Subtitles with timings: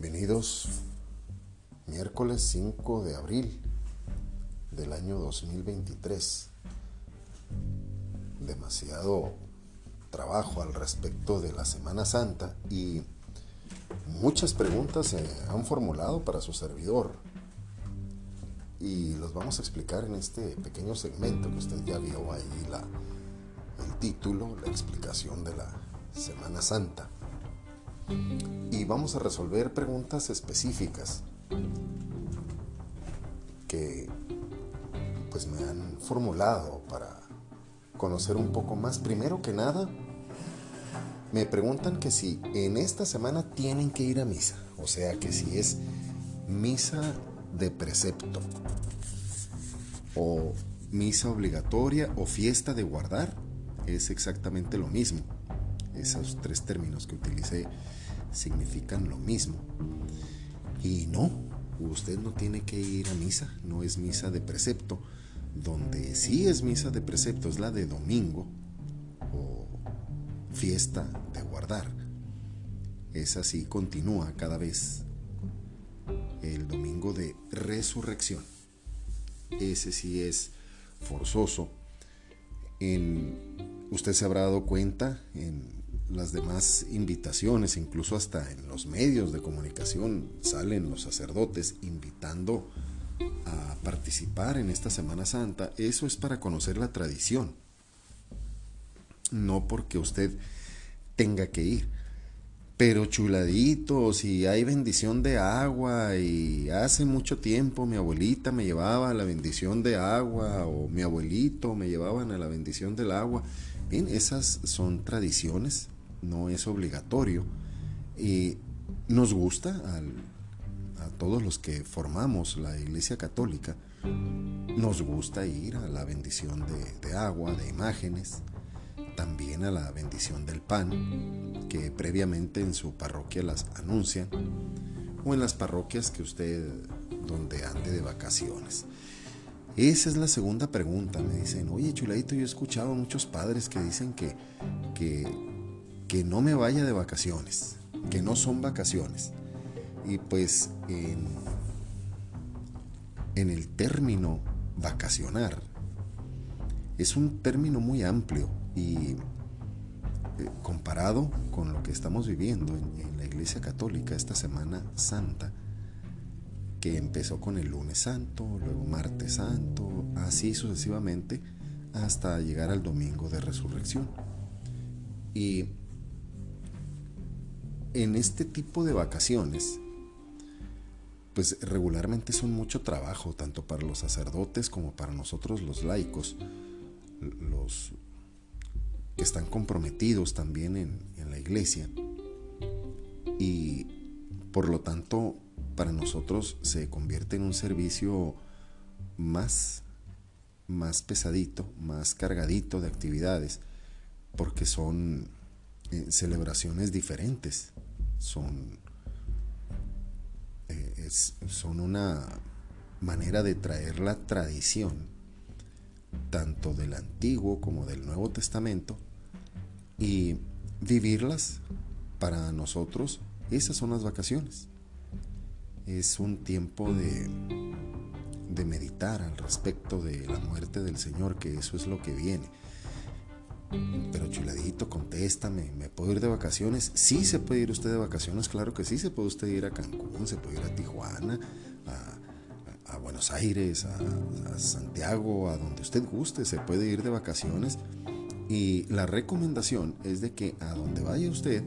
[0.00, 0.66] Bienvenidos.
[1.86, 3.60] Miércoles 5 de abril
[4.70, 6.48] del año 2023.
[8.40, 9.34] Demasiado
[10.08, 13.02] trabajo al respecto de la Semana Santa y
[14.06, 17.12] muchas preguntas se han formulado para su servidor.
[18.78, 22.82] Y los vamos a explicar en este pequeño segmento que usted ya vio ahí la,
[23.84, 25.68] el título, la explicación de la
[26.14, 27.10] Semana Santa
[28.70, 31.22] y vamos a resolver preguntas específicas
[33.68, 34.08] que
[35.30, 37.20] pues me han formulado para
[37.96, 38.98] conocer un poco más.
[38.98, 39.88] Primero que nada,
[41.32, 45.32] me preguntan que si en esta semana tienen que ir a misa, o sea, que
[45.32, 45.78] si es
[46.48, 47.00] misa
[47.56, 48.40] de precepto
[50.16, 50.52] o
[50.90, 53.36] misa obligatoria o fiesta de guardar,
[53.86, 55.20] es exactamente lo mismo.
[56.00, 57.66] Esos tres términos que utilicé
[58.32, 59.56] significan lo mismo.
[60.82, 61.30] Y no,
[61.78, 64.98] usted no tiene que ir a misa, no es misa de precepto.
[65.54, 68.46] Donde sí es misa de precepto es la de domingo
[69.32, 69.66] o
[70.54, 71.86] fiesta de guardar.
[73.12, 75.02] Esa sí continúa cada vez.
[76.42, 78.42] El domingo de resurrección.
[79.50, 80.52] Ese sí es
[81.00, 81.68] forzoso.
[82.78, 83.36] En,
[83.90, 85.79] usted se habrá dado cuenta en
[86.12, 92.68] las demás invitaciones, incluso hasta en los medios de comunicación salen los sacerdotes invitando
[93.46, 97.52] a participar en esta Semana Santa, eso es para conocer la tradición,
[99.30, 100.32] no porque usted
[101.16, 102.00] tenga que ir.
[102.76, 109.10] Pero chuladito, si hay bendición de agua y hace mucho tiempo mi abuelita me llevaba
[109.10, 113.42] a la bendición de agua o mi abuelito me llevaban a la bendición del agua,
[113.90, 115.88] bien, esas son tradiciones
[116.22, 117.44] no es obligatorio.
[118.16, 118.58] Y
[119.08, 119.70] nos gusta
[120.98, 123.76] a todos los que formamos la Iglesia Católica,
[124.76, 126.64] nos gusta ir a la bendición
[127.02, 128.42] de, agua, de imágenes,
[129.16, 134.28] también a la bendición del pan, que previamente en su parroquia las anuncian,
[135.24, 136.66] o en las parroquias que usted
[137.26, 138.86] donde ande de vacaciones.
[139.76, 141.20] Esa es la segunda pregunta.
[141.20, 144.34] Me dicen, oye chuladito, yo he escuchado a muchos padres que dicen que,
[144.94, 145.28] que
[146.10, 147.76] que no me vaya de vacaciones,
[148.10, 149.30] que no son vacaciones.
[150.04, 151.28] Y pues en,
[153.36, 154.40] el término
[154.76, 155.62] vacacionar,
[156.98, 159.16] es un término muy amplio y eh,
[160.64, 165.52] comparado con lo que estamos viviendo en, la Iglesia Católica esta Semana Santa,
[166.80, 171.40] que empezó con el lunes santo, luego martes santo, así sucesivamente,
[171.92, 174.10] hasta llegar al domingo de resurrección.
[175.34, 175.68] Y
[177.94, 179.78] en este tipo de vacaciones,
[181.34, 186.36] pues regularmente son mucho trabajo, tanto para los sacerdotes como para nosotros los laicos,
[187.20, 187.92] los
[189.16, 191.88] que están comprometidos también en, la iglesia.
[193.38, 193.86] Y
[194.50, 195.36] por lo tanto,
[195.76, 198.34] para nosotros se convierte en un servicio
[199.16, 199.82] más,
[200.66, 203.60] más pesadito, más cargadito de actividades,
[204.36, 205.28] porque son
[205.90, 207.72] eh, celebraciones diferentes
[208.18, 208.78] son,
[210.68, 212.24] eh, son una
[213.00, 215.08] manera de traer la tradición,
[216.30, 218.96] tanto del Antiguo como del Nuevo Testamento,
[219.98, 220.38] y
[220.80, 221.60] vivirlas
[222.18, 224.68] para nosotros, esas son las vacaciones.
[225.86, 227.28] Es un tiempo de,
[228.48, 232.48] de meditar al respecto de la muerte del Señor, que eso es lo que viene
[234.12, 236.90] pero chuladito, contéstame, ¿me puedo ir de vacaciones?
[236.94, 239.70] Sí se puede ir usted de vacaciones, claro que sí, se puede usted ir a
[239.70, 241.38] Cancún, se puede ir a Tijuana,
[241.86, 242.16] a,
[242.98, 247.78] Buenos Aires, a, Santiago, a donde usted guste, se puede ir de vacaciones.
[248.48, 251.62] Y la recomendación es de que a donde vaya usted,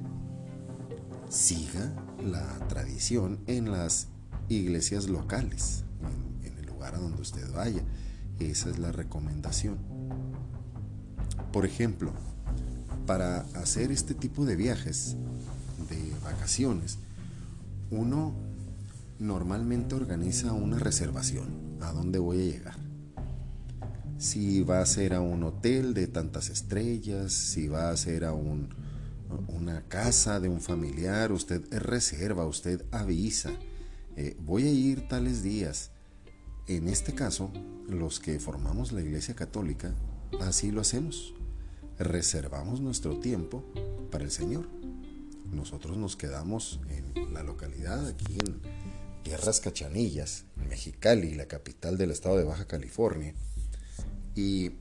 [1.29, 4.09] siga la tradición en las
[4.49, 5.85] iglesias locales,
[6.43, 7.83] en el lugar a donde usted vaya.
[8.39, 9.92] Esa es la recomendación.
[11.53, 12.11] Por ejemplo,
[13.05, 15.15] para hacer este tipo de viajes,
[15.87, 16.97] de vacaciones,
[17.91, 18.33] uno
[19.19, 21.77] normalmente organiza una reservación.
[21.79, 22.75] ¿A dónde voy a llegar?
[24.17, 28.33] Si va a ser a un hotel de tantas estrellas, si va a ser a
[28.33, 33.51] una casa de un familiar, usted reserva, usted avisa.
[34.15, 35.91] Eh, voy a ir tales días.
[36.67, 37.51] En este caso,
[37.87, 39.93] los que formamos la Iglesia Católica,
[40.41, 41.35] así lo hacemos
[41.97, 43.63] reservamos nuestro tiempo
[44.11, 44.67] para el Señor.
[45.51, 48.59] nosotros nos quedamos en la localidad, aquí en
[49.23, 53.35] Tierras Cachanillas, en Mexicali, la capital del estado de Baja California.
[54.35, 54.71] Y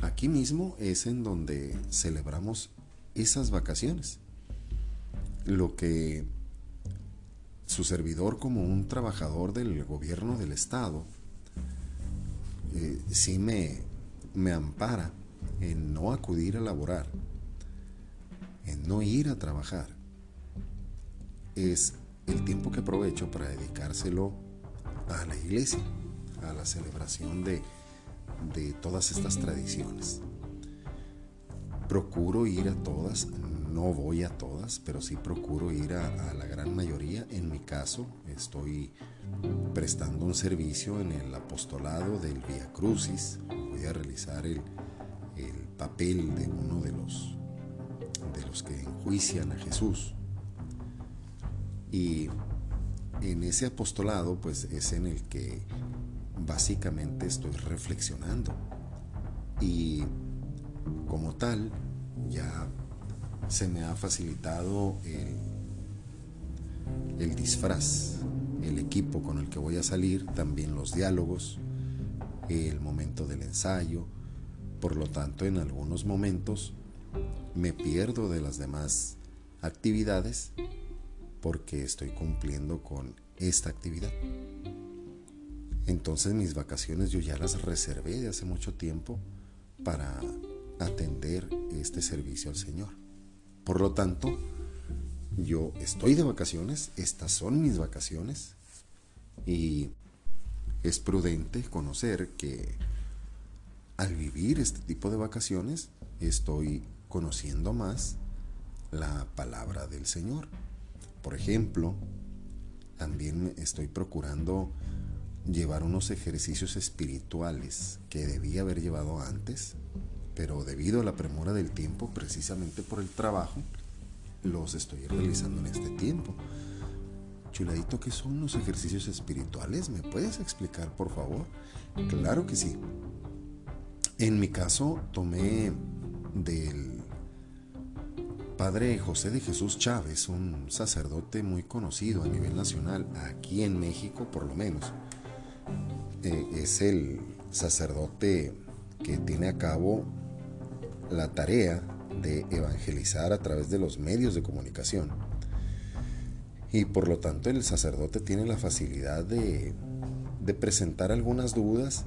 [0.00, 2.70] aquí mismo es en donde celebramos
[3.14, 4.18] esas vacaciones.
[5.44, 6.24] Lo que
[7.66, 11.04] su servidor como un trabajador del gobierno del estado
[12.74, 13.80] eh, sí me,
[14.34, 15.12] me ampara
[15.60, 17.06] en no acudir a laborar,
[18.64, 19.88] en no ir a trabajar,
[21.54, 21.94] es
[22.26, 24.32] el tiempo que aprovecho para dedicárselo
[25.08, 25.80] a la iglesia,
[26.42, 27.62] a la celebración de,
[28.54, 30.20] de todas estas tradiciones.
[31.88, 33.28] Procuro ir a todas,
[33.72, 37.26] no voy a todas, pero sí procuro ir a, la gran mayoría.
[37.30, 38.92] En mi caso, estoy
[39.74, 43.38] prestando un servicio en el apostolado del Via Crucis.
[43.48, 44.91] Voy a realizar el, el
[45.82, 47.34] papel de uno de los,
[48.36, 50.14] de los que enjuician a Jesús.
[51.90, 52.28] Y
[53.20, 55.60] en ese apostolado, pues es en el que
[56.46, 58.52] básicamente estoy reflexionando.
[59.60, 60.04] Y
[61.08, 61.72] como tal,
[62.30, 62.68] ya
[63.48, 64.98] se me ha facilitado
[67.18, 68.20] el, disfraz,
[68.62, 71.58] el equipo con el que voy a salir, también los diálogos,
[72.48, 74.06] el momento del ensayo.
[74.82, 76.72] Por lo tanto, en algunos momentos
[77.54, 79.14] me pierdo de las demás
[79.60, 80.50] actividades
[81.40, 84.10] porque estoy cumpliendo con esta actividad.
[85.86, 89.20] Entonces mis vacaciones yo ya las reservé de hace mucho tiempo
[89.84, 90.20] para
[90.80, 92.88] atender este servicio al Señor.
[93.62, 94.36] Por lo tanto,
[95.36, 98.56] yo estoy de vacaciones, estas son mis vacaciones
[99.46, 99.90] y
[100.82, 102.76] es prudente conocer que
[104.02, 108.16] al vivir este tipo de vacaciones estoy conociendo más
[108.90, 110.48] la palabra del Señor.
[111.22, 111.94] Por ejemplo,
[112.98, 114.72] también estoy procurando
[115.46, 119.76] llevar unos ejercicios espirituales que debía haber llevado antes
[120.34, 123.60] pero debido a la premura del tiempo, precisamente por el trabajo,
[124.42, 126.34] los estoy realizando en este tiempo.
[127.52, 129.90] Chuladito, ¿qué son los ejercicios espirituales?
[129.90, 131.46] ¿Me puedes explicar, por favor?
[132.08, 132.76] Claro que sí.
[134.18, 135.72] En mi caso, tomé
[136.34, 137.02] del
[138.56, 144.30] padre José de Jesús Chávez, un sacerdote muy conocido a nivel nacional, aquí en México
[144.30, 144.92] por lo menos.
[146.22, 147.20] Eh, es el
[147.50, 148.54] sacerdote
[149.02, 150.04] que tiene a cabo
[151.10, 151.82] la tarea
[152.20, 155.10] de evangelizar a través de los medios de comunicación.
[156.70, 159.74] Y por lo tanto el sacerdote tiene la facilidad de,
[160.58, 162.04] presentar algunas dudas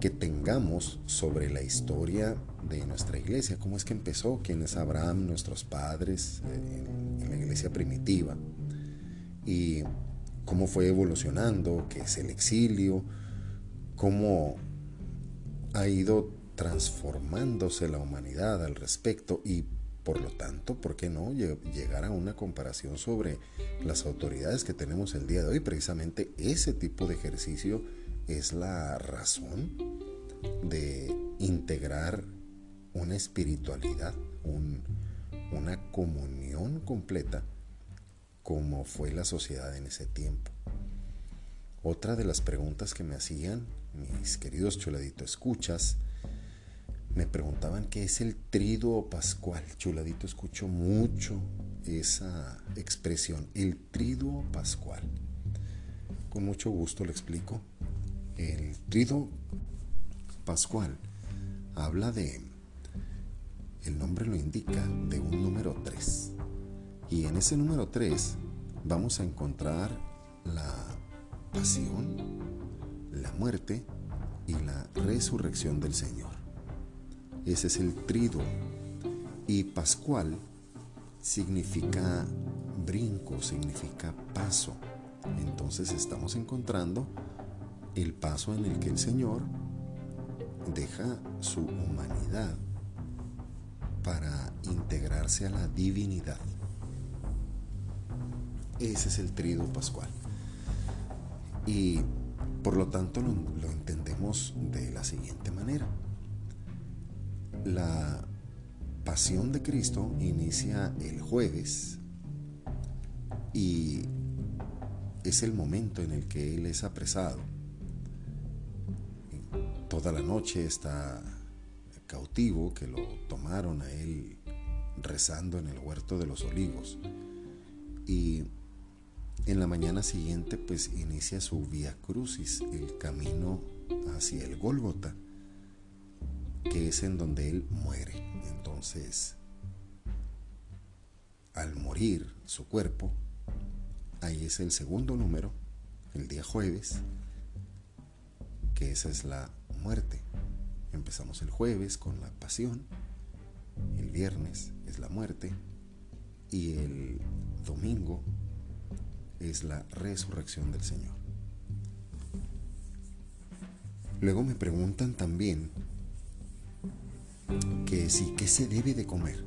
[0.00, 2.36] que tengamos sobre la historia
[2.68, 6.84] de nuestra iglesia, cómo es que empezó, quién es Abraham, nuestros padres eh,
[7.20, 8.36] en, la iglesia primitiva,
[9.44, 9.82] y
[10.44, 13.04] cómo fue evolucionando, qué es el exilio,
[13.96, 14.56] cómo
[15.74, 19.64] ha ido transformándose la humanidad al respecto y
[20.04, 23.38] por lo tanto, ¿por qué no llegar a una comparación sobre
[23.84, 25.60] las autoridades que tenemos el día de hoy?
[25.60, 27.82] Precisamente ese tipo de ejercicio
[28.28, 29.76] es la razón
[30.62, 32.22] de integrar
[32.92, 34.14] una espiritualidad,
[35.52, 37.42] una comunión completa
[38.42, 40.50] como fue la sociedad en ese tiempo.
[41.82, 43.66] Otra de las preguntas que me hacían
[44.20, 45.96] mis queridos chuladito escuchas
[47.14, 49.64] me preguntaban qué es el triduo pascual.
[49.76, 51.40] Chuladito, escucho mucho
[51.84, 55.02] esa expresión, el triduo pascual.
[56.28, 57.60] Con mucho gusto le explico.
[58.38, 59.28] El triduo
[60.44, 60.96] pascual
[61.74, 62.40] habla de,
[63.82, 66.34] el nombre lo indica, de un número 3.
[67.10, 68.36] Y en ese número 3
[68.84, 69.90] vamos a encontrar
[70.44, 70.72] la
[71.52, 72.16] pasión,
[73.10, 73.84] la muerte
[74.46, 76.30] y la resurrección del Señor.
[77.44, 78.44] Ese es el triduo.
[79.48, 80.38] Y pascual
[81.20, 82.24] significa
[82.86, 84.76] brinco, significa paso.
[85.40, 87.08] Entonces estamos encontrando
[88.02, 89.42] el paso en el que el Señor
[90.74, 92.56] deja su humanidad
[94.02, 96.38] para integrarse a la divinidad.
[98.78, 100.08] Ese es el triduo pascual.
[101.66, 102.00] Y
[102.62, 105.86] por lo tanto lo entendemos de la siguiente manera.
[107.64, 108.24] La
[109.04, 111.98] pasión de Cristo inicia el jueves
[113.52, 114.02] y
[115.24, 117.57] es el momento en el que Él es apresado.
[119.98, 121.20] Toda la noche está
[122.06, 124.38] cautivo, que lo tomaron a Él
[125.02, 126.98] rezando en el huerto de los olivos.
[128.06, 128.44] Y
[129.46, 133.60] en la mañana siguiente pues inicia su vía crucis, el camino
[134.16, 135.16] hacia el Gólgota,
[136.62, 138.22] que es en donde él muere.
[138.50, 139.34] Entonces,
[141.54, 143.10] al morir su cuerpo,
[144.20, 145.50] ahí es el segundo número,
[146.14, 147.00] el día jueves,
[148.76, 150.20] que esa es la muerte.
[150.92, 152.82] Empezamos el jueves con la pasión,
[153.96, 155.54] el viernes es la muerte
[156.50, 157.20] y el
[157.66, 158.22] domingo
[159.40, 161.14] es la resurrección del Señor.
[164.20, 165.70] Luego me preguntan también
[167.86, 169.44] que si, ¿qué se debe de comer?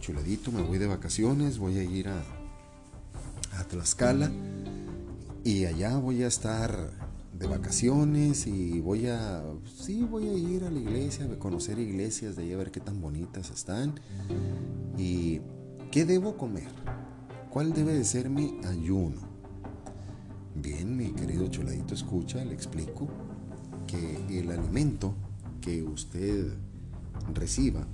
[0.00, 2.22] Chuladito, me voy de vacaciones, voy a ir a,
[3.58, 4.30] a Tlaxcala
[5.44, 7.03] y allá voy a estar
[7.38, 12.36] de vacaciones y voy a, sí, voy a ir a la iglesia, a conocer iglesias
[12.36, 13.94] de ahí a ver qué tan bonitas están.
[14.96, 15.40] ¿Y
[15.90, 16.68] qué debo comer?
[17.50, 19.20] ¿Cuál debe de ser mi ayuno?
[20.54, 23.08] Bien, mi querido chuladito, escucha, le explico
[23.86, 25.14] que el alimento
[25.60, 26.52] que usted
[27.32, 27.86] reciba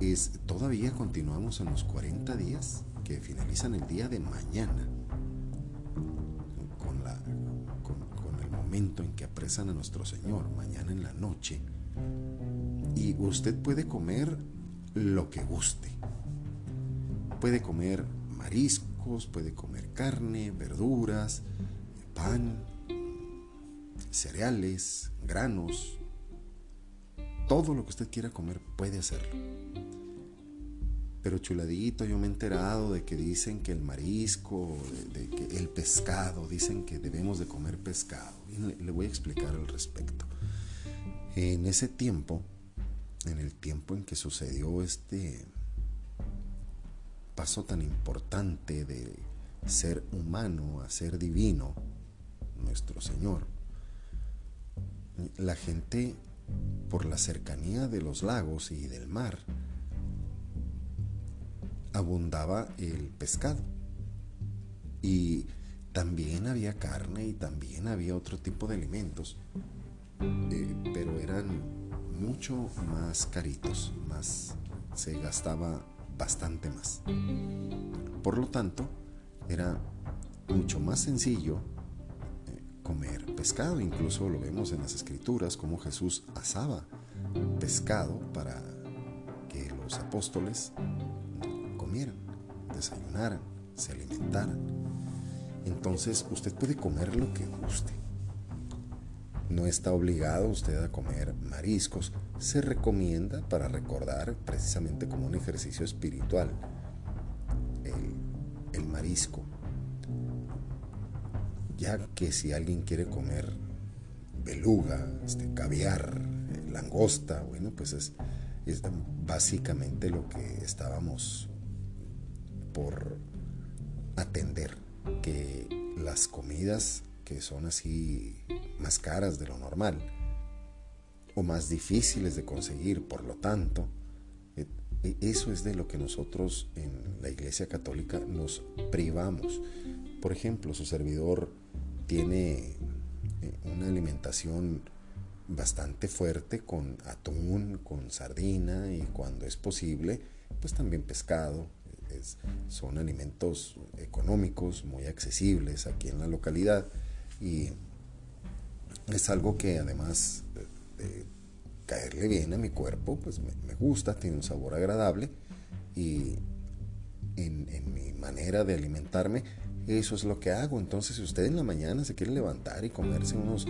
[0.00, 4.88] es, todavía continuamos en los 40 días que finalizan el día de mañana
[8.78, 11.60] en que apresan a nuestro Señor, mañana en la noche,
[12.94, 14.38] y usted puede comer
[14.94, 15.88] lo que guste.
[17.40, 18.04] Puede comer
[18.36, 21.42] mariscos, puede comer carne, verduras,
[22.14, 22.64] pan,
[24.10, 25.98] cereales, granos,
[27.48, 29.28] todo lo que usted quiera comer puede hacerlo.
[31.22, 34.78] Pero chuladito, yo me he enterado de que dicen que el marisco,
[35.12, 38.37] de, que el pescado, dicen que debemos de comer pescado.
[38.58, 40.24] Le, voy a explicar al respecto.
[41.36, 42.42] En ese tiempo,
[43.26, 45.46] en el tiempo en que sucedió este
[47.34, 49.14] paso tan importante de
[49.66, 51.74] ser humano a ser divino,
[52.64, 53.46] nuestro Señor,
[55.36, 56.16] la gente,
[56.90, 59.38] por la cercanía de los lagos y del mar,
[61.92, 63.60] abundaba el pescado.
[65.02, 65.46] Y
[65.98, 69.36] también había carne y también había otro tipo de alimentos,
[70.20, 71.60] eh, pero eran
[72.20, 74.54] mucho más caritos, más
[74.94, 75.84] se gastaba
[76.16, 77.02] bastante más.
[78.22, 78.88] Por lo tanto,
[79.48, 79.76] era
[80.46, 81.56] mucho más sencillo
[82.46, 86.86] eh, comer pescado, incluso lo vemos en las escrituras como Jesús asaba
[87.58, 88.62] pescado para
[89.48, 90.70] que los apóstoles
[91.76, 92.14] comieran,
[92.72, 93.40] desayunaran,
[93.74, 94.77] se alimentaran.
[95.64, 97.92] Entonces usted puede comer lo que guste.
[99.48, 102.12] No está obligado usted a comer mariscos.
[102.38, 106.50] Se recomienda para recordar precisamente como un ejercicio espiritual
[108.72, 109.42] el, marisco.
[111.76, 113.54] Ya que si alguien quiere comer
[114.44, 116.20] beluga, este, caviar,
[116.52, 118.14] eh, langosta, bueno, pues es,
[118.66, 118.82] es
[119.26, 121.48] básicamente lo que estábamos
[122.72, 123.18] por
[124.16, 124.87] atender
[125.22, 128.36] que las comidas que son así
[128.78, 129.98] más caras de lo normal
[131.34, 133.86] o más difíciles de conseguir, por lo tanto,
[134.56, 134.66] e,
[135.04, 139.60] e, eso es de lo que nosotros en la Iglesia Católica nos privamos.
[140.20, 141.50] Por ejemplo, su servidor
[142.06, 142.74] tiene
[143.42, 144.82] eh, una alimentación
[145.48, 150.20] bastante fuerte con atún, con sardina y cuando es posible,
[150.60, 151.66] pues también pescado,
[152.68, 156.86] son alimentos económicos, muy accesibles aquí en la localidad.
[157.40, 157.70] Y
[159.08, 160.44] es algo que además
[160.98, 161.24] de,
[161.86, 165.30] caerle bien a mi cuerpo, pues me, gusta, tiene un sabor agradable.
[165.94, 166.36] Y
[167.36, 169.44] en, mi manera de alimentarme,
[169.86, 170.78] eso es lo que hago.
[170.78, 173.66] Entonces, si usted en la mañana se quiere levantar y comerse unos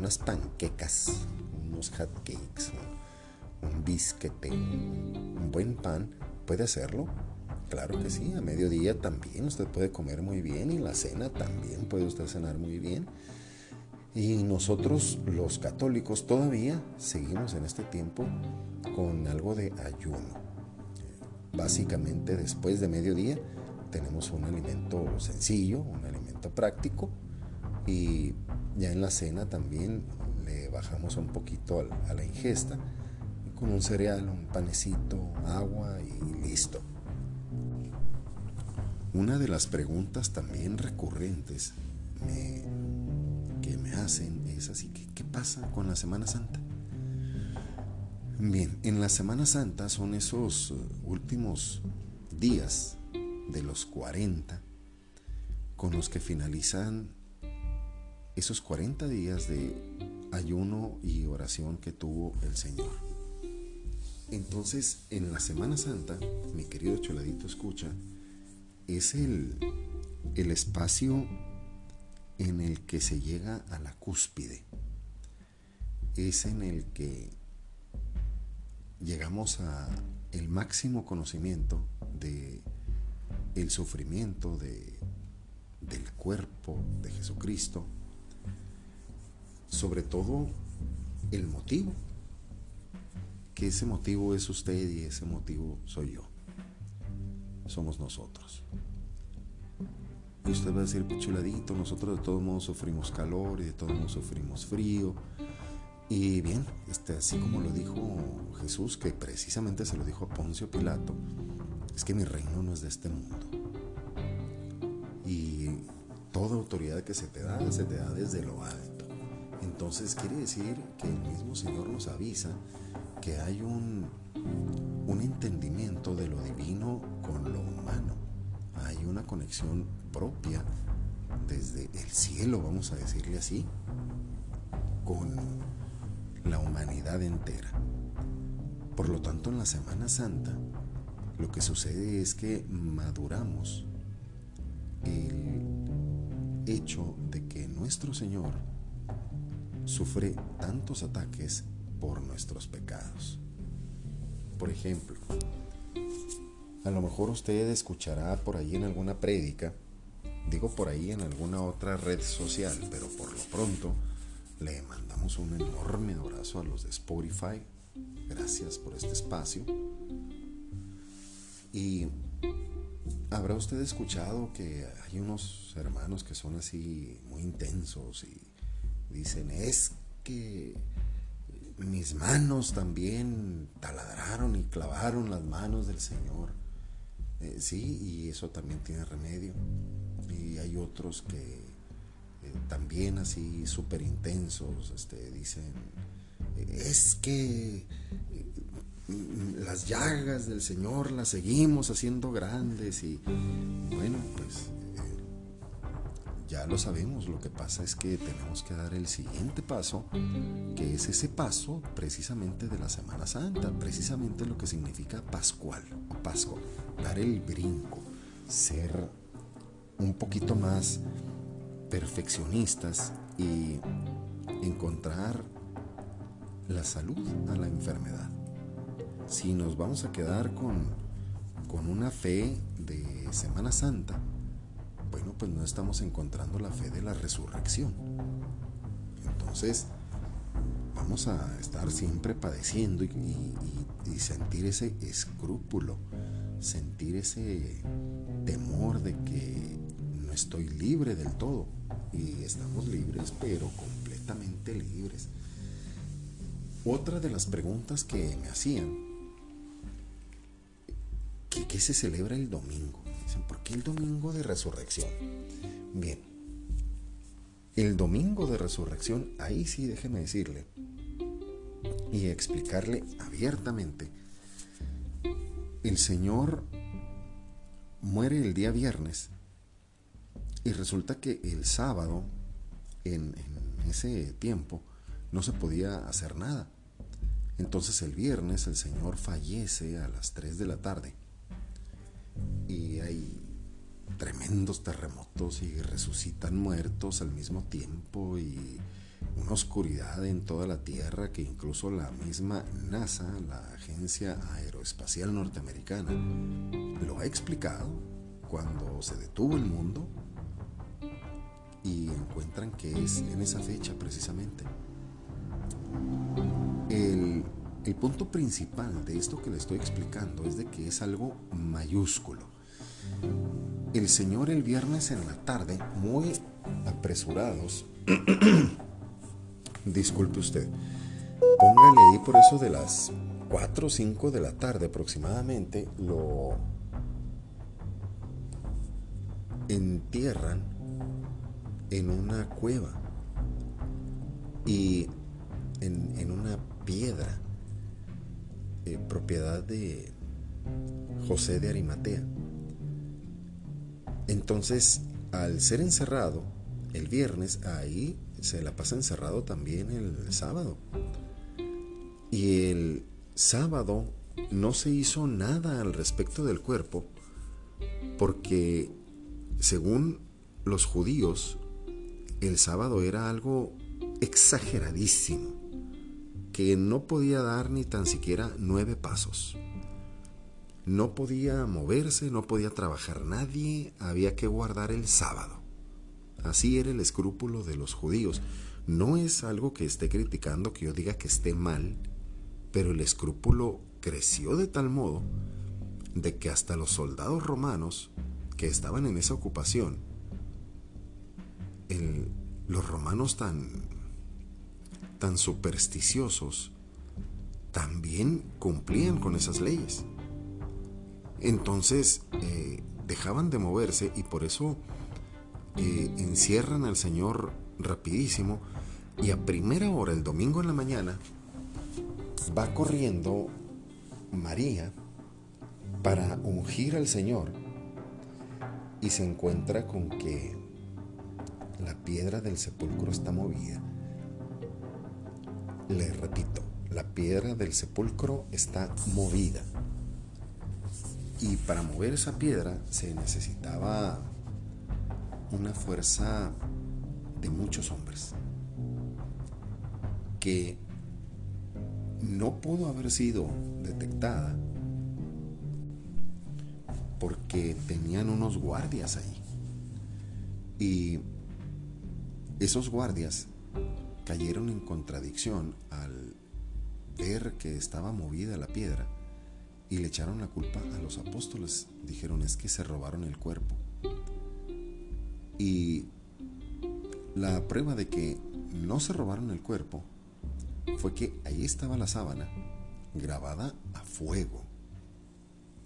[0.00, 1.12] unas panquecas,
[1.66, 2.72] unos hot cakes,
[3.62, 6.10] un bisquete, un buen pan,
[6.50, 7.06] ¿Puede hacerlo?
[7.68, 11.84] Claro que sí, a mediodía también usted puede comer muy bien y la cena también
[11.84, 13.06] puede usted cenar muy bien.
[14.16, 18.26] Y nosotros los católicos todavía seguimos en este tiempo
[18.96, 20.40] con algo de ayuno.
[21.52, 23.38] Básicamente después de mediodía
[23.92, 27.10] tenemos un alimento sencillo, un alimento práctico
[27.86, 28.34] y
[28.76, 30.02] ya en la cena también
[30.44, 32.76] le bajamos un poquito a la ingesta
[33.60, 36.80] con un cereal, un panecito, agua y listo.
[39.12, 41.74] Una de las preguntas también recurrentes
[43.62, 46.58] que me hacen es así, ¿qué, ¿qué pasa con la Semana Santa?
[48.38, 50.74] Bien, en la Semana Santa son esos eh,
[51.04, 51.82] últimos
[52.30, 52.96] días
[53.50, 54.62] de los 40
[55.76, 57.10] con los que finalizan
[58.36, 59.74] esos 40 días de
[60.32, 63.09] ayuno y oración que tuvo el Señor.
[64.30, 66.18] Entonces, en la Semana Santa,
[66.54, 67.90] mi querido Choladito escucha,
[68.86, 69.56] es el,
[70.36, 71.26] el espacio
[72.38, 74.62] en el que se llega a la cúspide.
[76.16, 77.30] Es en el que
[79.00, 79.88] llegamos a
[80.32, 81.84] el máximo conocimiento
[82.18, 82.62] de
[83.56, 84.96] el sufrimiento de,
[85.80, 87.84] del cuerpo de Jesucristo,
[89.68, 90.48] sobre todo
[91.32, 91.92] el motivo,
[93.60, 96.22] que ese motivo es usted y ese motivo soy yo,
[97.66, 98.62] somos nosotros.
[100.46, 103.92] Y usted va a decir, chuladito, nosotros de todos modos sufrimos calor y de todos
[103.92, 105.14] modos sufrimos frío.
[106.08, 108.16] Y bien, este, así como lo dijo
[108.62, 111.14] Jesús, que precisamente se lo dijo a Poncio Pilato,
[111.94, 113.46] es que mi reino no es de este mundo.
[115.26, 115.68] Y
[116.32, 119.04] toda autoridad que se te da, se te da desde lo alto.
[119.60, 122.56] Entonces quiere decir que el mismo Señor nos avisa
[123.20, 124.06] que hay un,
[125.06, 128.14] un entendimiento de lo divino con lo humano.
[128.86, 130.64] Hay una conexión propia
[131.46, 133.66] desde el cielo, vamos a decirle así,
[135.04, 135.36] con
[136.44, 137.70] la humanidad entera.
[138.96, 140.52] Por lo tanto, en la Semana Santa,
[141.38, 143.86] lo que sucede es que maduramos
[145.04, 148.52] el hecho de que nuestro Señor
[149.84, 151.64] sufre tantos ataques
[152.00, 153.38] por nuestros pecados.
[154.58, 155.16] Por ejemplo,
[156.84, 159.74] a lo mejor usted escuchará por ahí en alguna prédica,
[160.50, 163.94] digo por ahí en alguna otra red social, pero por lo pronto
[164.60, 167.62] le mandamos un enorme abrazo a los de Spotify.
[168.28, 169.64] Gracias por este espacio.
[171.72, 172.08] Y
[173.30, 178.40] habrá usted escuchado que hay unos hermanos que son así muy intensos y
[179.08, 179.92] dicen, es
[180.24, 180.74] que
[181.86, 186.50] mis manos también taladraron y clavaron las manos del Señor.
[187.40, 189.52] Eh, sí, y eso también tiene remedio.
[190.28, 195.72] Y hay otros que eh, también así súper intensos este, dicen,
[196.68, 197.86] es que
[199.58, 203.20] las llagas del Señor las seguimos haciendo grandes y
[203.90, 204.89] bueno, pues eh,
[206.50, 210.06] ya lo sabemos, lo que pasa es que tenemos que dar el siguiente paso,
[210.74, 216.14] que es ese paso precisamente de la Semana Santa, precisamente lo que significa Pascual o
[216.14, 216.58] Pascua,
[217.04, 218.00] dar el brinco,
[218.48, 219.08] ser
[219.98, 220.98] un poquito más
[221.88, 223.78] perfeccionistas y
[224.66, 225.44] encontrar
[226.66, 228.28] la salud a la enfermedad.
[229.28, 230.82] Si nos vamos a quedar con,
[231.68, 234.18] con una fe de Semana Santa,
[235.10, 237.92] bueno, pues no estamos encontrando la fe de la resurrección.
[239.26, 239.86] Entonces,
[240.94, 243.10] vamos a estar siempre padeciendo y,
[244.18, 245.96] sentir ese escrúpulo,
[246.60, 247.80] sentir ese
[248.44, 249.78] temor de que
[250.26, 251.66] no estoy libre del todo.
[252.12, 255.28] Y estamos libres, pero completamente libres.
[256.84, 259.10] Otra de las preguntas que me hacían
[261.70, 263.00] qué se celebra el domingo?
[263.70, 265.08] Dicen, ¿por qué el domingo de resurrección?
[265.94, 266.18] Bien,
[267.76, 270.66] el domingo de resurrección, ahí sí déjeme decirle
[272.12, 274.08] y explicarle abiertamente,
[275.82, 276.64] el Señor
[278.02, 279.30] muere el día viernes
[280.64, 282.24] y resulta que el sábado,
[283.04, 283.34] en,
[283.88, 284.82] ese tiempo,
[285.32, 286.68] no se podía hacer nada.
[287.58, 291.14] Entonces el viernes el Señor fallece a las 3 de la tarde
[292.68, 292.99] y
[294.20, 298.78] tremendos terremotos y resucitan muertos al mismo tiempo y
[299.36, 306.12] una oscuridad en toda la Tierra que incluso la misma NASA, la Agencia Aeroespacial Norteamericana,
[307.06, 307.88] lo ha explicado
[308.48, 310.06] cuando se detuvo el mundo
[311.82, 314.64] y encuentran que es en esa fecha precisamente.
[316.90, 317.42] El
[317.84, 322.42] el punto principal de esto que le estoy explicando es de que es algo mayúsculo.
[323.92, 326.32] El Señor el viernes en la tarde, muy
[326.86, 327.84] apresurados,
[329.84, 330.68] disculpe usted,
[331.58, 333.10] póngale ahí por eso de las
[333.48, 336.56] 4 o 5 de la tarde aproximadamente, lo
[339.68, 340.62] entierran
[341.90, 342.92] en una cueva
[344.66, 345.08] y
[345.80, 347.40] en, en una piedra
[348.84, 350.12] eh, propiedad de
[351.26, 352.22] José de Arimatea.
[354.30, 355.00] Entonces,
[355.32, 356.44] al ser encerrado
[356.92, 360.78] el viernes, ahí se la pasa encerrado también el sábado.
[362.30, 364.04] Y el sábado
[364.52, 367.08] no se hizo nada al respecto del cuerpo
[368.18, 368.88] porque
[369.58, 370.20] según
[370.64, 371.58] los judíos
[372.40, 373.72] el sábado era algo
[374.20, 375.50] exageradísimo
[376.52, 379.56] que no podía dar ni tan siquiera nueve pasos.
[380.90, 385.60] No podía moverse, no podía trabajar nadie, había que guardar el sábado.
[386.42, 388.42] Así era el escrúpulo de los judíos.
[388.88, 391.96] No es algo que esté criticando, que yo diga que esté mal,
[392.72, 395.22] pero el escrúpulo creció de tal modo
[396.16, 398.10] de que hasta los soldados romanos
[398.56, 399.98] que estaban en esa ocupación,
[402.66, 403.84] los romanos tan,
[405.20, 406.72] tan supersticiosos,
[407.70, 410.04] también cumplían con esas leyes.
[411.40, 414.76] Entonces eh, dejaban de moverse y por eso
[415.76, 418.60] eh, encierran al Señor rapidísimo
[419.22, 421.18] y a primera hora, el domingo en la mañana,
[422.56, 423.48] va corriendo
[424.32, 424.92] María
[426.02, 427.52] para ungir al Señor
[429.00, 430.56] y se encuentra con que
[431.84, 433.82] la piedra del sepulcro está movida.
[435.88, 439.62] Le repito, la piedra del sepulcro está movida.
[441.40, 444.20] Y para mover esa piedra se necesitaba
[445.52, 446.52] una fuerza
[447.40, 448.34] de muchos hombres
[450.38, 450.76] que
[452.20, 453.48] no pudo haber sido
[453.82, 454.54] detectada
[457.18, 459.36] porque tenían unos guardias ahí.
[460.78, 461.20] Y
[462.58, 463.46] esos guardias
[464.24, 466.36] cayeron en contradicción al
[467.18, 469.06] ver que estaba movida la piedra
[469.90, 471.88] y le echaron la culpa a los apóstoles.
[472.06, 473.74] Dijeron es que se robaron el cuerpo.
[475.58, 476.06] Y
[477.34, 478.38] la prueba de que
[478.72, 480.02] no se robaron el cuerpo
[480.98, 482.48] fue que ahí estaba la sábana
[483.14, 484.62] grabada a fuego,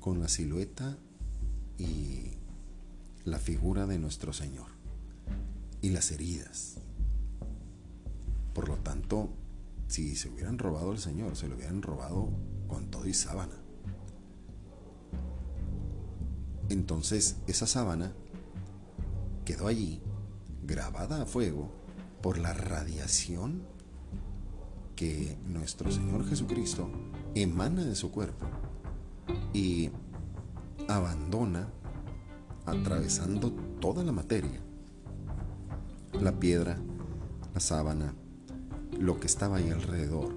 [0.00, 0.98] con la silueta
[1.78, 2.32] y
[3.24, 4.68] la figura de nuestro Señor
[5.80, 6.76] y las heridas.
[8.52, 9.30] Por lo tanto,
[9.88, 12.28] si se hubieran robado al Señor, se lo hubieran robado
[12.68, 13.63] con todo y sábana.
[16.68, 18.12] Entonces esa sábana
[19.44, 20.00] quedó allí,
[20.62, 21.70] grabada a fuego,
[22.22, 23.62] por la radiación
[24.96, 26.88] que nuestro Señor Jesucristo
[27.34, 28.46] emana de su cuerpo
[29.52, 29.90] y
[30.88, 31.68] abandona
[32.64, 34.60] atravesando toda la materia,
[36.12, 36.78] la piedra,
[37.52, 38.14] la sábana,
[38.98, 40.34] lo que estaba ahí alrededor.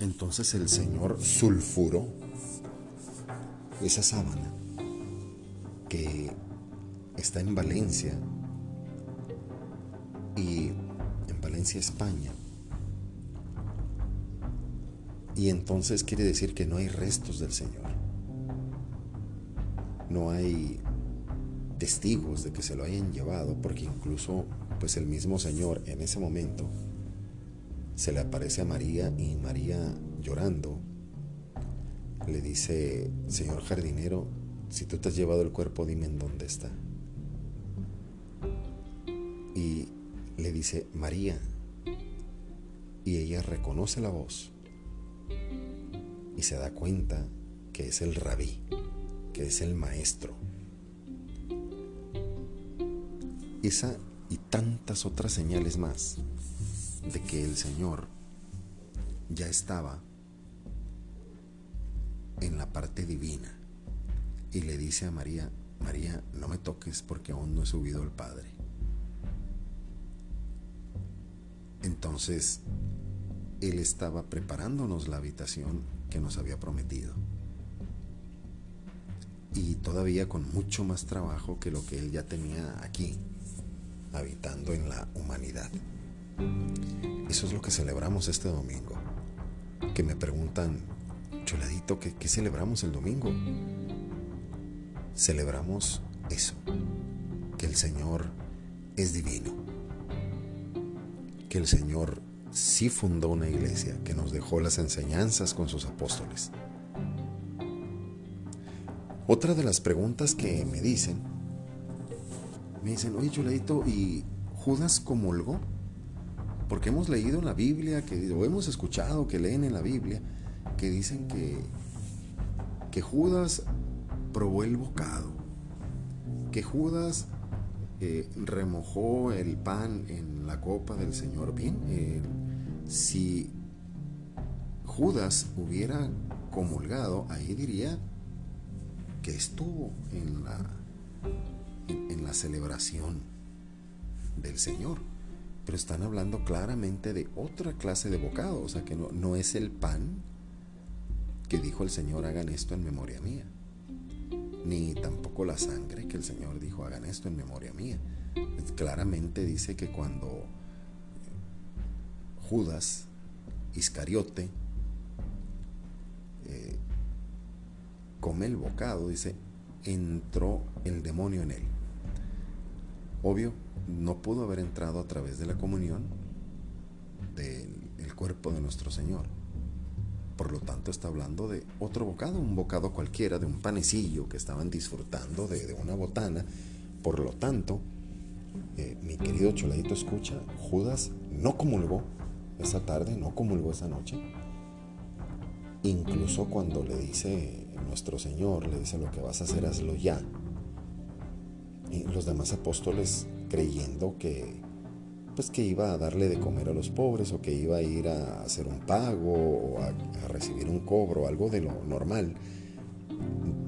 [0.00, 2.25] Entonces el Señor sulfuró
[3.82, 4.52] esa sábana
[5.88, 6.30] que
[7.16, 8.14] está en Valencia
[10.36, 10.68] y
[11.28, 12.32] en Valencia, España.
[15.34, 17.84] Y entonces quiere decir que no hay restos del Señor.
[20.08, 20.80] No hay
[21.78, 24.46] testigos de que se lo hayan llevado, porque incluso
[24.80, 26.68] pues el mismo Señor en ese momento
[27.94, 29.78] se le aparece a María y María
[30.22, 30.80] llorando
[32.28, 34.26] le dice, Señor jardinero,
[34.68, 36.70] si tú te has llevado el cuerpo, dime en dónde está.
[39.54, 39.88] Y
[40.36, 41.38] le dice, María.
[43.04, 44.50] Y ella reconoce la voz
[46.36, 47.24] y se da cuenta
[47.72, 48.58] que es el rabí,
[49.32, 50.34] que es el maestro.
[53.62, 53.96] Esa
[54.28, 56.18] y tantas otras señales más
[57.12, 58.08] de que el Señor
[59.28, 60.02] ya estaba
[62.40, 63.52] en la parte divina
[64.52, 68.10] y le dice a María, María, no me toques porque aún no he subido al
[68.10, 68.44] Padre.
[71.82, 72.60] Entonces,
[73.60, 77.12] Él estaba preparándonos la habitación que nos había prometido.
[79.54, 83.16] Y todavía con mucho más trabajo que lo que Él ya tenía aquí,
[84.12, 85.70] habitando en la humanidad.
[87.28, 88.94] Eso es lo que celebramos este domingo.
[89.94, 90.80] Que me preguntan,
[91.44, 93.30] Choladito, ¿qué, ¿qué, celebramos el domingo?
[95.14, 96.54] Celebramos eso,
[97.56, 98.26] que el Señor
[98.96, 99.52] es divino,
[101.48, 106.50] que el Señor sí fundó una iglesia, que nos dejó las enseñanzas con sus apóstoles.
[109.28, 111.20] Otra de las preguntas que me dicen,
[112.82, 115.60] me dicen, oye Choladito, ¿y Judas comulgó?
[116.68, 120.22] Porque hemos leído en la Biblia, que, o hemos escuchado que leen en la Biblia,
[120.76, 121.58] que dicen que,
[122.90, 123.62] que Judas
[124.32, 125.30] probó el bocado,
[126.52, 127.26] que Judas
[128.00, 131.54] eh, remojó el pan en la copa del Señor.
[131.54, 132.20] Bien, eh,
[132.86, 133.50] si
[134.84, 136.10] Judas hubiera
[136.50, 137.98] comulgado, ahí diría
[139.22, 140.58] que estuvo en la,
[141.88, 143.22] en, la celebración
[144.36, 144.98] del Señor.
[145.64, 149.54] Pero están hablando claramente de otra clase de bocado, o sea que no, no es
[149.54, 150.22] el pan
[151.48, 153.44] que dijo el Señor, hagan esto en memoria mía
[154.66, 157.98] ni tampoco la sangre que el Señor dijo, hagan esto en memoria mía.
[158.74, 160.44] Claramente dice que cuando
[162.50, 163.06] Judas
[163.74, 164.50] Iscariote
[166.46, 166.76] eh,
[168.20, 169.36] come el bocado, dice,
[169.84, 171.62] entró el demonio en él.
[173.22, 173.52] Obvio,
[173.86, 176.02] no pudo haber entrado a través de la comunión
[177.36, 179.35] del cuerpo de nuestro Señor.
[180.36, 184.36] Por lo tanto, está hablando de otro bocado, un bocado cualquiera, de un panecillo que
[184.36, 186.44] estaban disfrutando de, una botana.
[187.02, 187.80] Por lo tanto,
[188.76, 190.34] eh, mi querido Choladito escucha,
[190.70, 192.02] Judas no comulgó
[192.58, 194.18] esa tarde, no comulgó esa noche.
[195.82, 200.20] Incluso cuando le dice nuestro Señor, le dice lo que vas a hacer, hazlo ya.
[201.90, 204.65] Y los demás apóstoles creyendo que
[205.36, 208.08] pues que iba a darle de comer a los pobres o que iba a ir
[208.08, 209.92] a hacer un pago o a,
[210.28, 212.34] recibir un cobro, algo de lo normal.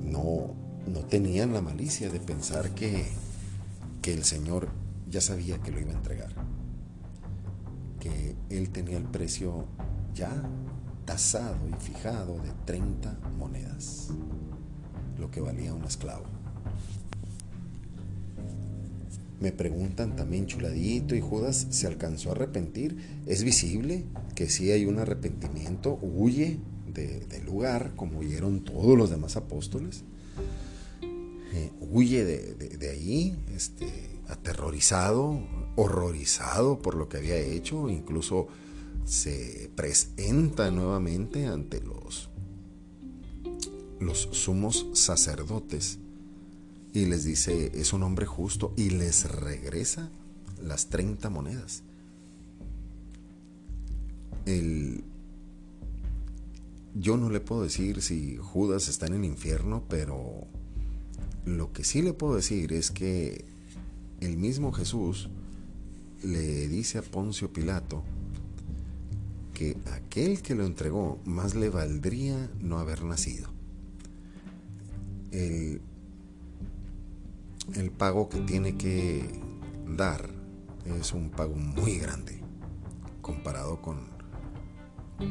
[0.03, 0.55] No,
[0.87, 3.07] no tenían la malicia de pensar que,
[4.01, 4.71] que el Señor
[5.11, 6.33] ya sabía que lo iba a entregar,
[8.01, 9.67] que Él tenía el precio
[10.15, 10.43] ya
[11.05, 14.09] tasado y fijado de 30 monedas,
[15.19, 16.38] lo que valía un esclavo.
[19.41, 22.97] Me preguntan también Chuladito y Judas se alcanzó a arrepentir.
[23.27, 26.59] Es visible que sí hay un arrepentimiento, huye
[26.93, 30.03] del lugar como huyeron todos los demás apóstoles.
[31.53, 33.87] Eh, huye de, de, ahí, este,
[34.29, 35.41] aterrorizado,
[35.77, 38.49] horrorizado por lo que había hecho, incluso
[39.05, 42.29] se presenta nuevamente ante los,
[44.01, 46.01] los sumos sacerdotes
[46.99, 50.11] y les dice, es un hombre justo y les regresa
[50.61, 51.85] las 30 monedas.
[54.47, 55.05] El,
[56.95, 60.47] yo no le puedo decir si Judas está en el infierno, pero
[61.45, 63.45] lo que sí le puedo decir es que
[64.21, 65.29] el mismo Jesús
[66.25, 68.03] le dice a Poncio Pilato
[69.55, 73.51] que aquel que lo entregó más le valdría no haber nacido.
[75.31, 75.81] El,
[77.75, 79.25] el pago que tiene que
[79.87, 80.29] dar
[80.85, 82.41] es un pago muy grande
[83.21, 84.09] comparado con,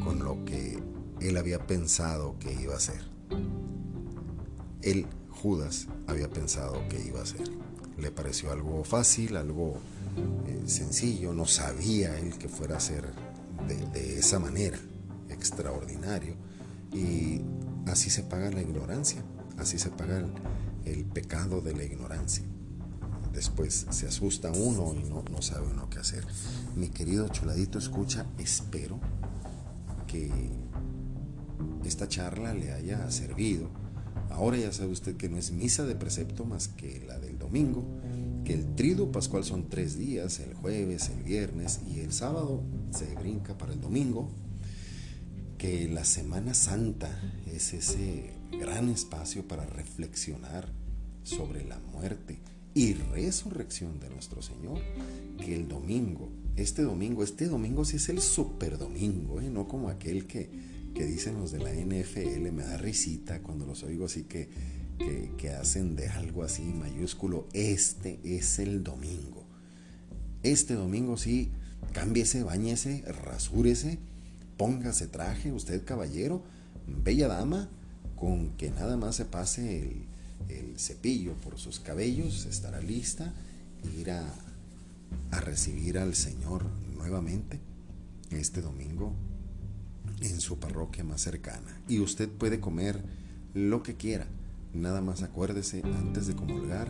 [0.04, 0.78] con lo que
[1.20, 3.02] él había pensado que iba a hacer.
[4.82, 7.50] Él, Judas, había pensado que iba a hacer.
[7.98, 9.80] Le pareció algo fácil, algo
[10.46, 13.04] eh, sencillo, no sabía él que fuera a ser
[13.68, 14.78] de, de esa manera,
[15.30, 16.36] extraordinario.
[16.94, 17.42] Y
[17.88, 19.24] así se paga la ignorancia,
[19.58, 20.32] así se paga el,
[20.92, 22.44] el pecado de la ignorancia.
[23.34, 26.26] Después se asusta uno y no, sabe uno qué hacer.
[26.76, 29.00] Mi querido Choladito, escucha, espero
[30.08, 30.32] que
[31.86, 33.70] esta charla le haya servido.
[34.32, 37.86] Ahora ya sabe usted que no es misa de precepto más que la del domingo,
[38.44, 43.14] que el trido pascual son tres días, el jueves, el viernes y el sábado se
[43.16, 44.30] brinca para el domingo,
[45.58, 47.10] que la Semana Santa
[47.46, 50.72] es ese gran espacio para reflexionar
[51.24, 52.40] sobre la muerte
[52.74, 54.80] y resurrección de nuestro Señor,
[55.44, 59.50] que el domingo, este domingo, este domingo sí es el super domingo, ¿eh?
[59.50, 60.50] no como aquel que,
[60.94, 64.50] que dicen los de la NFL, me da risita cuando los oigo así que,
[65.00, 69.46] que, que hacen de algo así mayúsculo, este es el domingo.
[70.44, 71.52] Este domingo sí,
[71.94, 73.98] cámbiese, bañese, rasúrese,
[74.56, 76.44] póngase traje, usted caballero,
[76.86, 77.70] bella dama,
[78.20, 80.06] con que nada más se pase el,
[80.50, 83.34] el cepillo por sus cabellos, estará lista
[83.84, 84.24] e ir a,
[85.32, 87.60] a recibir al Señor nuevamente
[88.32, 89.14] este domingo
[90.22, 91.82] en su parroquia más cercana.
[91.88, 93.02] Y usted puede comer
[93.54, 94.28] lo que quiera.
[94.74, 96.90] Nada más acuérdese antes de comulgar,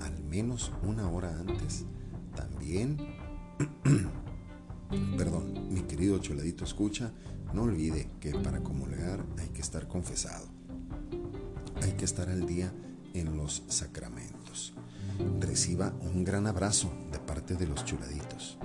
[0.00, 1.84] al menos una hora antes.
[2.34, 2.96] También,
[5.16, 7.12] perdón, mi querido choladito escucha,
[7.52, 10.58] no olvide que para comulgar hay que estar confesado
[11.82, 12.72] hay que estar al día
[13.14, 14.74] en los sacramentos.
[15.40, 18.58] Reciba un gran abrazo de parte de los chuladitos.